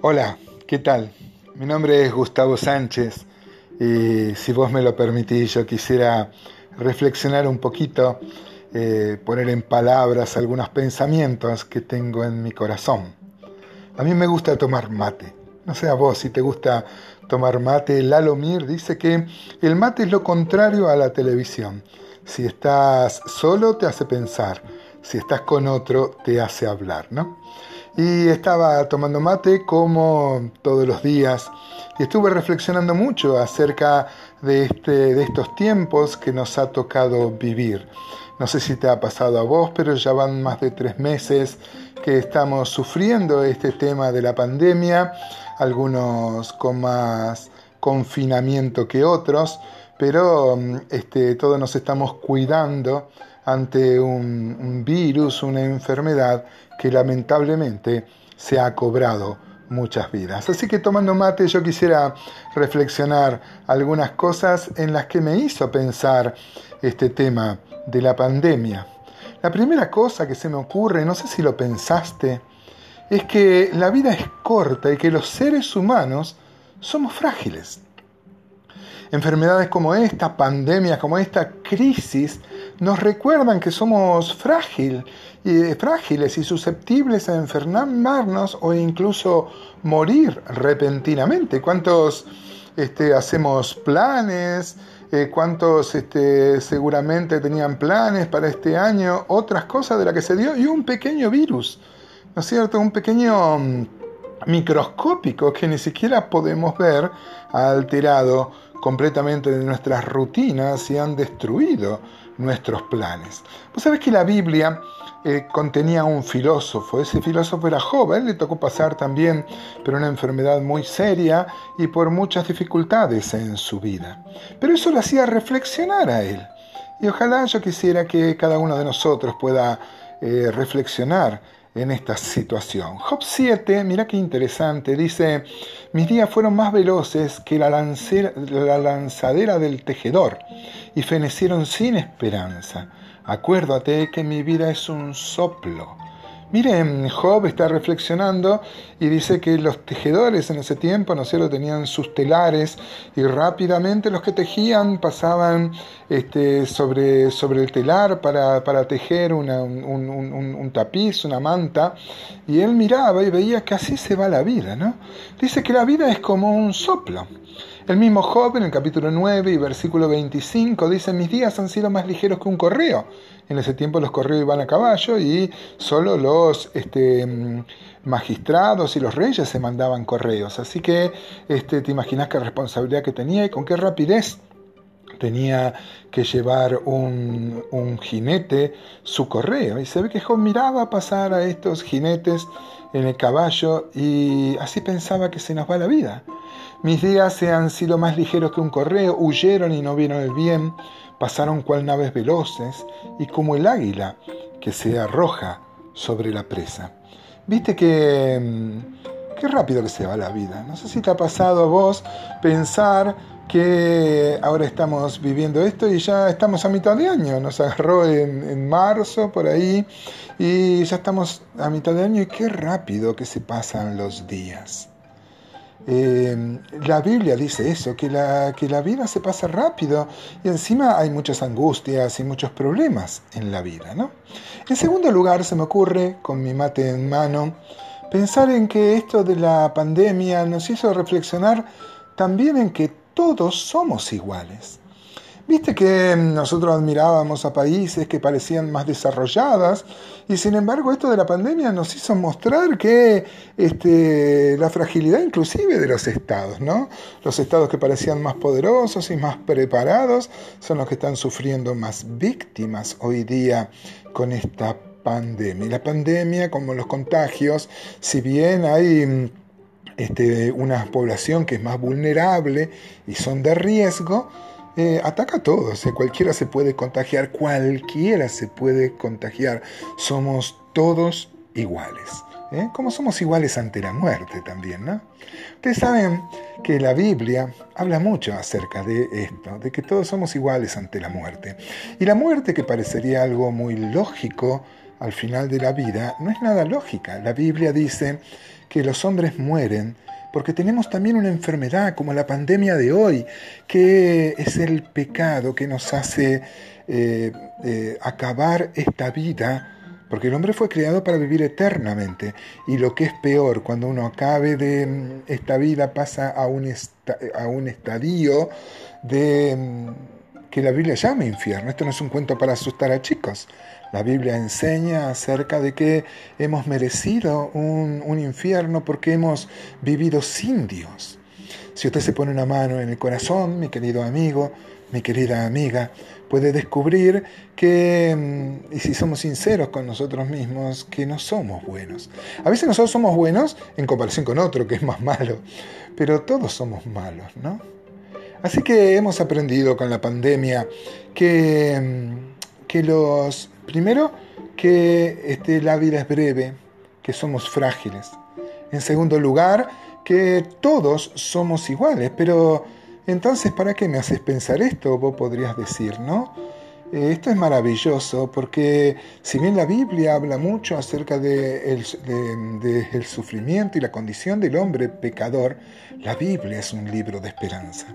[0.00, 1.12] Hola, ¿qué tal?
[1.56, 3.26] Mi nombre es Gustavo Sánchez
[3.80, 6.30] y si vos me lo permitís yo quisiera
[6.78, 8.20] reflexionar un poquito,
[8.72, 13.12] eh, poner en palabras algunos pensamientos que tengo en mi corazón.
[13.96, 15.34] A mí me gusta tomar mate.
[15.64, 16.84] No sé a vos si te gusta
[17.28, 18.00] tomar mate.
[18.00, 19.26] Lalo Mir dice que
[19.60, 21.82] el mate es lo contrario a la televisión.
[22.24, 24.62] Si estás solo te hace pensar,
[25.02, 27.38] si estás con otro te hace hablar, ¿no?
[27.98, 31.50] Y estaba tomando mate como todos los días
[31.98, 34.06] y estuve reflexionando mucho acerca
[34.40, 37.88] de, este, de estos tiempos que nos ha tocado vivir.
[38.38, 41.58] No sé si te ha pasado a vos, pero ya van más de tres meses
[42.04, 45.12] que estamos sufriendo este tema de la pandemia,
[45.58, 49.58] algunos con más confinamiento que otros,
[49.98, 50.56] pero
[50.88, 53.08] este, todos nos estamos cuidando
[53.52, 56.44] ante un, virus, una enfermedad
[56.78, 59.38] que lamentablemente se ha cobrado
[59.70, 60.48] muchas vidas.
[60.48, 62.14] Así que tomando mate yo quisiera
[62.54, 66.34] reflexionar algunas cosas en las que me hizo pensar
[66.82, 68.86] este tema de la pandemia.
[69.42, 72.40] La primera cosa que se me ocurre, no sé si lo pensaste,
[73.08, 76.36] es que la vida es corta y que los seres humanos
[76.80, 77.80] somos frágiles.
[79.10, 82.40] Enfermedades como esta, pandemias como esta, crisis,
[82.80, 85.04] nos recuerdan que somos frágil,
[85.78, 89.50] frágiles y susceptibles a enfermarnos o incluso
[89.82, 91.60] morir repentinamente.
[91.60, 92.26] ¿Cuántos
[92.76, 94.76] este, hacemos planes?
[95.10, 99.24] Eh, ¿Cuántos este, seguramente tenían planes para este año?
[99.28, 101.80] Otras cosas de las que se dio y un pequeño virus,
[102.36, 102.78] ¿no es cierto?
[102.78, 103.86] Un pequeño mm,
[104.46, 107.10] microscópico que ni siquiera podemos ver
[107.52, 112.00] ha alterado completamente nuestras rutinas y han destruido
[112.38, 113.42] nuestros planes.
[113.74, 114.80] Vos sabés que la Biblia
[115.24, 119.44] eh, contenía un filósofo, ese filósofo era joven, le tocó pasar también
[119.84, 121.46] por una enfermedad muy seria
[121.76, 124.24] y por muchas dificultades en su vida.
[124.60, 126.40] Pero eso lo hacía reflexionar a él.
[127.00, 129.78] Y ojalá yo quisiera que cada uno de nosotros pueda
[130.20, 131.40] eh, reflexionar
[131.82, 132.96] en esta situación.
[132.98, 135.44] Job 7, mira qué interesante, dice,
[135.92, 140.38] mis días fueron más veloces que la, la lanzadera del tejedor
[140.94, 142.90] y fenecieron sin esperanza.
[143.24, 145.96] Acuérdate que mi vida es un soplo
[146.50, 148.62] Miren, Job está reflexionando
[148.98, 152.78] y dice que los tejedores en ese tiempo, ¿no sé, tenían sus telares
[153.14, 155.72] y rápidamente los que tejían pasaban
[156.08, 161.94] este, sobre, sobre el telar para, tejer un, un, tapiz, una manta,
[162.46, 164.94] y él miraba y veía que así se va la vida, ¿no?
[165.38, 167.26] Dice que la vida es como un soplo.
[167.88, 171.88] El mismo Job en el capítulo 9 y versículo 25 dice, mis días han sido
[171.88, 173.06] más ligeros que un correo.
[173.48, 177.64] En ese tiempo los correos iban a caballo y solo los este,
[178.04, 180.58] magistrados y los reyes se mandaban correos.
[180.58, 181.12] Así que
[181.48, 184.36] este, te imaginas qué responsabilidad que tenía y con qué rapidez
[185.18, 185.72] tenía
[186.10, 189.80] que llevar un, un, jinete su correo.
[189.80, 192.46] Y se ve que Job miraba pasar a estos jinetes
[192.92, 196.22] en el caballo y así pensaba que se nos va la vida.
[196.82, 200.32] Mis días se han sido más ligeros que un correo, huyeron y no vieron el
[200.32, 200.72] bien,
[201.18, 202.86] pasaron cual naves veloces
[203.18, 204.16] y como el águila
[204.60, 205.60] que se arroja
[205.92, 206.92] sobre la presa.
[207.48, 208.38] Viste que...
[208.40, 208.98] Mm,
[209.40, 210.64] qué rápido que se va la vida.
[210.68, 212.04] No sé si te ha pasado a vos
[212.42, 213.16] pensar
[213.48, 217.40] que ahora estamos viviendo esto y ya estamos a mitad de año.
[217.40, 219.84] Nos agarró en, en, marzo por ahí
[220.38, 224.88] y ya estamos a mitad de año y qué rápido que se pasan los días.
[225.90, 230.06] Eh, la Biblia dice eso, que la, que la vida se pasa rápido
[230.44, 233.94] y encima hay muchas angustias y muchos problemas en la vida.
[233.94, 234.10] ¿no?
[234.68, 237.54] En segundo lugar, se me ocurre, con mi mate en mano,
[238.10, 241.64] pensar en que esto de la pandemia nos hizo reflexionar
[242.16, 244.80] también en que todos somos iguales.
[245.48, 249.86] Viste que nosotros admirábamos a países que parecían más desarrolladas
[250.28, 253.24] y sin embargo esto de la pandemia nos hizo mostrar que
[253.56, 256.90] este, la fragilidad inclusive de los estados, ¿no?
[257.24, 260.28] Los estados que parecían más poderosos y más preparados
[260.60, 263.70] son los que están sufriendo más víctimas hoy día
[264.12, 265.66] con esta pandemia.
[265.66, 267.70] La pandemia, como los contagios,
[268.00, 269.32] si bien hay
[269.96, 272.68] este, una población que es más vulnerable
[273.06, 274.28] y son de riesgo,
[274.78, 279.60] eh, ataca a todos, eh, cualquiera se puede contagiar, cualquiera se puede contagiar,
[279.96, 282.22] somos todos iguales.
[282.52, 282.68] ¿eh?
[282.72, 285.00] Como somos iguales ante la muerte también, ¿no?
[285.56, 286.22] Ustedes saben
[286.62, 291.08] que la Biblia habla mucho acerca de esto, de que todos somos iguales ante la
[291.08, 291.56] muerte.
[291.98, 294.62] Y la muerte, que parecería algo muy lógico
[295.00, 297.18] al final de la vida, no es nada lógica.
[297.18, 298.20] La Biblia dice
[298.68, 299.96] que los hombres mueren
[300.32, 303.26] porque tenemos también una enfermedad como la pandemia de hoy,
[303.66, 306.42] que es el pecado que nos hace
[306.86, 307.32] eh,
[307.64, 309.74] eh, acabar esta vida,
[310.08, 312.34] porque el hombre fue creado para vivir eternamente,
[312.66, 316.72] y lo que es peor, cuando uno acabe de mm, esta vida pasa a un,
[317.34, 318.48] a un estadio
[319.02, 320.18] de mm,
[320.50, 321.70] que la Biblia llama infierno.
[321.70, 323.48] Esto no es un cuento para asustar a chicos.
[323.92, 326.04] La Biblia enseña acerca de que
[326.38, 329.48] hemos merecido un, infierno porque hemos
[329.80, 331.18] vivido sin Dios.
[331.74, 334.52] Si usted se pone una mano en el corazón, mi querido amigo,
[334.92, 335.90] mi querida amiga,
[336.28, 337.24] puede descubrir
[337.56, 342.10] que, mm, y si somos sinceros con nosotros mismos, que no somos buenos.
[342.44, 345.38] A veces nosotros somos buenos en comparación con otro que es más malo,
[345.96, 347.60] pero todos somos malos, ¿no?
[348.42, 350.68] Así que hemos aprendido con la pandemia
[351.14, 354.10] que, mm, que los Primero,
[354.56, 356.54] que este, la vida es breve,
[357.02, 358.10] que somos frágiles.
[358.72, 359.68] En segundo lugar,
[360.06, 362.10] que todos somos iguales.
[362.16, 362.64] Pero
[363.06, 364.96] entonces, ¿para qué me haces pensar esto?
[364.96, 366.32] Vos podrías decir, ¿no?
[366.94, 373.04] Eh, esto es maravilloso porque si bien la Biblia habla mucho acerca del de el
[373.04, 375.58] sufrimiento y la condición del hombre pecador,
[375.98, 377.86] la Biblia es un libro de esperanza.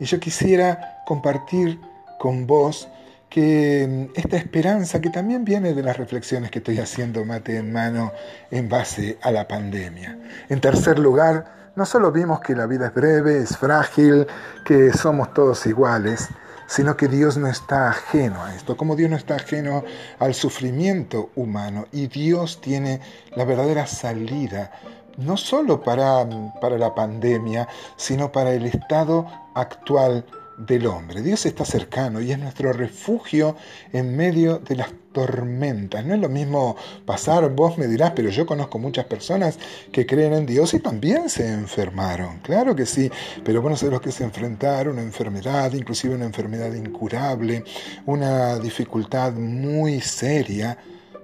[0.00, 1.78] Y yo quisiera compartir
[2.18, 2.88] con vos
[3.32, 7.72] que mm, esta esperanza que también viene de las reflexiones que estoy haciendo mate en
[7.72, 8.12] mano
[8.50, 10.18] en base a la pandemia.
[10.50, 14.26] En tercer lugar, no solo vimos que la vida es breve, es frágil,
[14.66, 16.28] que somos todos iguales,
[16.66, 19.82] sino que Dios no está ajeno a esto, como Dios no está ajeno
[20.18, 23.00] al sufrimiento humano y Dios tiene
[23.34, 24.70] la verdadera salida
[25.18, 30.24] no solo para, mm, para la pandemia, sino para el estado actual
[30.58, 31.22] del hombre.
[31.22, 33.56] Dios está cercano y es nuestro refugio
[33.92, 36.04] en medio de las tormentas.
[36.04, 39.58] No es lo mismo pasar, vos me dirás, pero yo conozco muchas personas
[39.90, 42.38] que creen en Dios y también se enfermaron.
[42.40, 43.10] Claro que sí,
[43.44, 47.64] pero bueno, sé los que se enfrentaron una enfermedad, inclusive una enfermedad incurable,
[48.06, 50.78] una dificultad muy seria,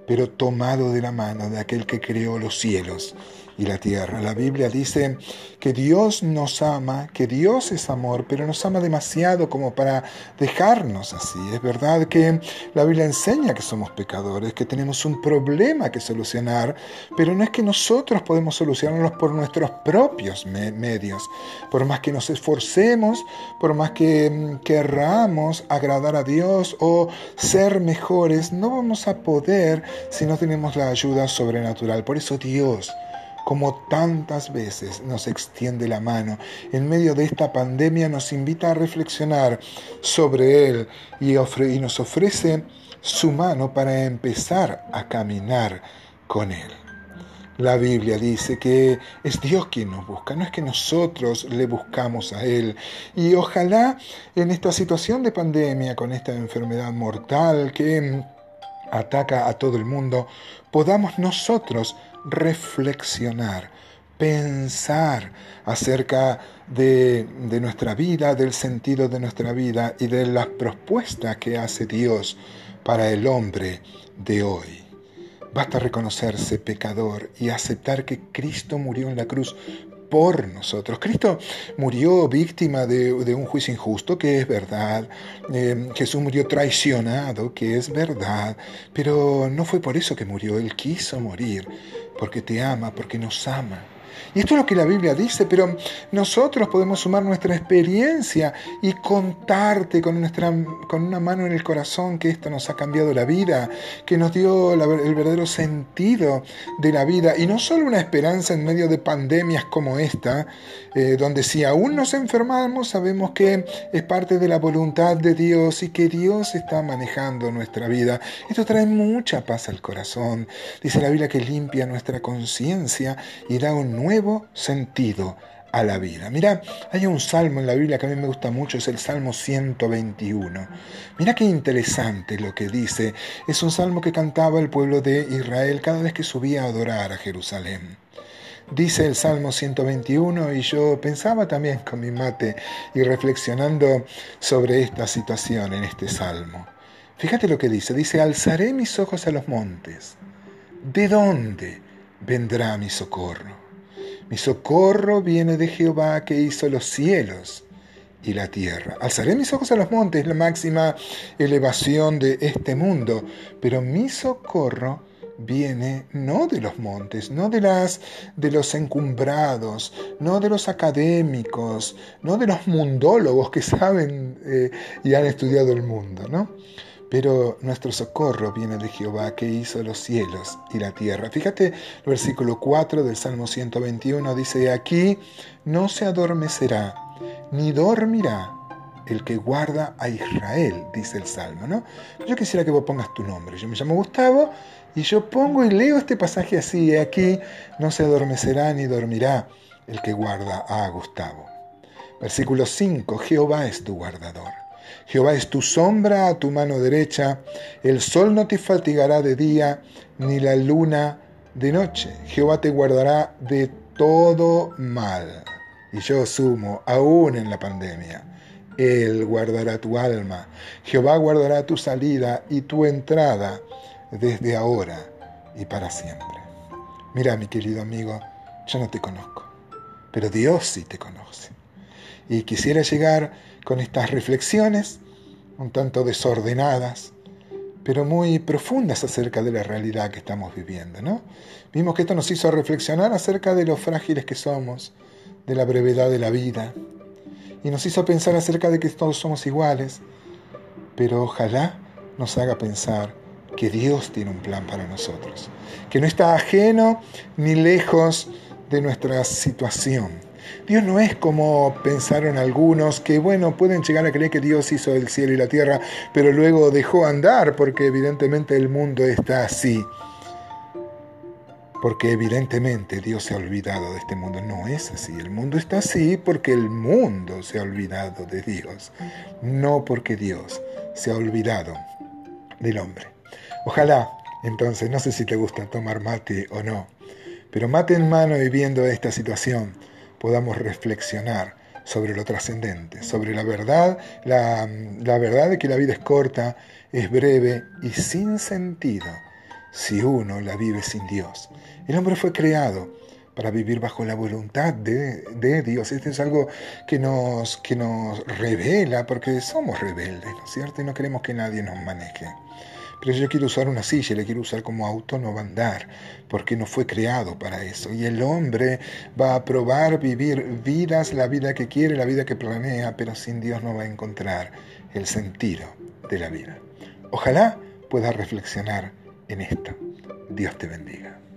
[0.07, 3.15] pero tomado de la mano de aquel que creó los cielos
[3.59, 4.21] y la tierra.
[4.21, 5.17] La Biblia dice
[5.59, 10.03] que Dios nos ama, que Dios es amor, pero nos ama demasiado como para
[10.39, 11.39] dejarnos así.
[11.53, 12.39] Es verdad que
[12.73, 16.73] la Biblia enseña que somos pecadores, que tenemos un problema que solucionar,
[17.17, 21.29] pero no es que nosotros podemos solucionarlos por nuestros propios medios.
[21.69, 23.25] Por más que nos esforcemos,
[23.59, 29.83] por más que mm, querramos agradar a Dios o ser mejores, no vamos a poder
[30.09, 32.05] si no tenemos la ayuda sobrenatural.
[32.05, 32.89] Por eso Dios
[33.49, 36.37] como tantas veces nos extiende la mano.
[36.71, 39.59] En medio de esta pandemia nos invita a reflexionar
[40.01, 40.87] sobre Él
[41.19, 42.63] y, y nos ofrece
[43.01, 45.81] su mano para empezar a caminar
[46.27, 46.69] con Él.
[47.57, 52.33] La Biblia dice que es Dios quien nos busca, no es que nosotros le buscamos
[52.33, 52.75] a Él.
[53.15, 53.97] Y ojalá
[54.35, 58.23] en esta situación de pandemia, con esta enfermedad mortal que
[58.91, 60.27] ataca a todo el mundo,
[60.69, 61.95] podamos nosotros
[62.29, 63.71] reflexionar,
[64.17, 65.31] pensar
[65.65, 67.25] acerca de,
[67.61, 72.37] nuestra vida, del sentido de nuestra vida y de las propuestas que hace Dios
[72.83, 73.81] para el hombre
[74.17, 74.83] de hoy.
[75.53, 79.55] Basta reconocerse pecador y aceptar que Cristo murió en la cruz
[80.09, 80.99] por nosotros.
[80.99, 81.37] Cristo
[81.77, 85.07] murió víctima de, un juicio injusto, que es verdad.
[85.53, 88.57] Eh, Jesús murió traicionado, que es verdad.
[88.93, 90.57] Pero no fue por eso que murió.
[90.57, 91.67] Él quiso morir,
[92.17, 93.98] porque te ama, porque nos ama.
[94.33, 95.75] Y esto es lo que la Biblia dice, pero
[96.11, 100.53] nosotros podemos sumar nuestra experiencia y contarte con, nuestra,
[100.87, 103.69] con una mano en el corazón que esto nos ha cambiado la vida,
[104.05, 106.43] que nos dio el verdadero sentido
[106.79, 110.47] de la vida y no solo una esperanza en medio de pandemias como esta,
[110.95, 115.83] eh, donde si aún nos enfermamos sabemos que es parte de la voluntad de Dios
[115.83, 118.19] y que Dios está manejando nuestra vida.
[118.49, 120.47] Esto trae mucha paz al corazón.
[120.81, 124.08] Dice la Biblia que limpia nuestra conciencia y da un nuevo
[124.53, 125.37] sentido
[125.71, 126.29] a la vida.
[126.29, 126.61] Mira,
[126.91, 129.33] hay un salmo en la Biblia que a mí me gusta mucho, es el Salmo
[129.33, 130.67] 121.
[131.19, 133.13] Mira qué interesante lo que dice.
[133.47, 137.11] Es un salmo que cantaba el pueblo de Israel cada vez que subía a adorar
[137.11, 137.97] a Jerusalén.
[138.71, 142.55] Dice el Salmo 121 y yo pensaba también con mi mate
[142.93, 144.05] y reflexionando
[144.39, 146.67] sobre esta situación en este salmo.
[147.17, 147.93] Fíjate lo que dice.
[147.93, 150.15] Dice, alzaré mis ojos a los montes.
[150.83, 151.81] ¿De dónde
[152.21, 153.68] vendrá mi socorro?
[154.29, 157.63] Mi socorro viene de Jehová que hizo los cielos
[158.23, 158.95] y la tierra.
[159.01, 160.95] Alzaré mis ojos a los montes, la máxima
[161.39, 163.23] elevación de este mundo,
[163.59, 165.01] pero mi socorro
[165.39, 168.01] viene no de los montes, no de, las,
[168.35, 174.69] de los encumbrados, no de los académicos, no de los mundólogos que saben eh,
[175.03, 176.49] y han estudiado el mundo, ¿no?
[177.09, 181.29] Pero nuestro socorro viene de Jehová que hizo los cielos y la tierra.
[181.29, 181.73] Fíjate, el
[182.05, 185.17] versículo 4 del Salmo 121 dice, aquí
[185.65, 186.93] no se adormecerá,
[187.51, 188.51] ni dormirá
[189.07, 191.83] el que guarda a Israel, dice el Salmo, ¿no?
[192.27, 193.57] Yo quisiera que vos pongas tu nombre.
[193.57, 194.51] Yo me llamo Gustavo
[194.95, 197.39] y yo pongo y leo este pasaje así, aquí
[197.79, 199.47] no se adormecerá ni dormirá
[199.87, 201.45] el que guarda a Gustavo.
[202.21, 204.58] Versículo 5, Jehová es tu guardador.
[205.09, 207.39] Jehová es tu sombra a tu mano derecha,
[207.81, 209.81] el sol no te fatigará de día,
[210.19, 211.17] ni la luna
[211.55, 212.13] de noche.
[212.27, 215.43] Jehová te guardará de todo mal.
[215.91, 218.23] Y yo sumo, aún en la pandemia,
[218.77, 220.47] Él guardará tu alma.
[220.83, 223.59] Jehová guardará tu salida y tu entrada
[224.11, 224.99] desde ahora
[225.55, 226.27] y para siempre.
[227.15, 228.19] Mira, mi querido amigo,
[228.67, 229.43] yo no te conozco,
[230.11, 231.49] pero Dios sí te conoce.
[232.29, 234.99] Y quisiera llegar con estas reflexiones,
[235.57, 237.13] un tanto desordenadas,
[237.83, 241.21] pero muy profundas acerca de la realidad que estamos viviendo, ¿no?
[241.73, 244.93] Vimos que esto nos hizo reflexionar acerca de lo frágiles que somos,
[245.47, 246.73] de la brevedad de la vida,
[247.63, 250.01] y nos hizo pensar acerca de que todos somos iguales,
[250.95, 251.79] pero ojalá
[252.17, 253.13] nos haga pensar
[253.55, 255.49] que Dios tiene un plan para nosotros,
[255.89, 257.01] que no está ajeno
[257.37, 258.29] ni lejos
[258.69, 260.28] de nuestra situación.
[260.67, 264.93] Dios no es como pensaron algunos que, bueno, pueden llegar a creer que Dios hizo
[264.93, 265.79] el cielo y la tierra,
[266.13, 269.83] pero luego dejó andar porque evidentemente el mundo está así.
[271.81, 274.41] Porque evidentemente Dios se ha olvidado de este mundo.
[274.41, 275.13] No es así.
[275.13, 278.91] El mundo está así porque el mundo se ha olvidado de Dios.
[279.41, 280.61] No porque Dios
[280.93, 281.73] se ha olvidado
[282.59, 283.07] del hombre.
[283.65, 284.09] Ojalá,
[284.43, 286.87] entonces, no sé si te gusta tomar mate o no,
[287.51, 289.73] pero mate en mano y viendo esta situación,
[290.19, 294.67] podamos reflexionar sobre lo trascendente, sobre la verdad, la,
[295.17, 296.55] verdad de que la vida es corta,
[296.91, 299.07] es breve y sin sentido
[299.71, 301.49] si uno la vive sin Dios.
[301.87, 302.89] El hombre fue creado
[303.35, 305.91] para vivir bajo la voluntad de, de Dios.
[305.91, 306.47] Esto es algo
[306.87, 310.81] que nos, que nos revela, porque somos rebeldes, ¿no es cierto?
[310.81, 312.27] Y no queremos que nadie nos maneje.
[313.01, 315.87] Pero yo quiero usar una silla, le quiero usar como auto, no va a andar,
[316.27, 317.93] porque no fue creado para eso.
[317.93, 318.79] Y el hombre
[319.19, 323.39] va a probar vivir vidas, la vida que quiere, la vida que planea, pero sin
[323.39, 324.51] Dios no va a encontrar
[324.93, 325.67] el sentido
[326.09, 326.57] de la vida.
[327.11, 327.57] Ojalá
[327.89, 328.91] puedas reflexionar
[329.29, 329.75] en esto.
[330.29, 331.28] Dios te bendiga.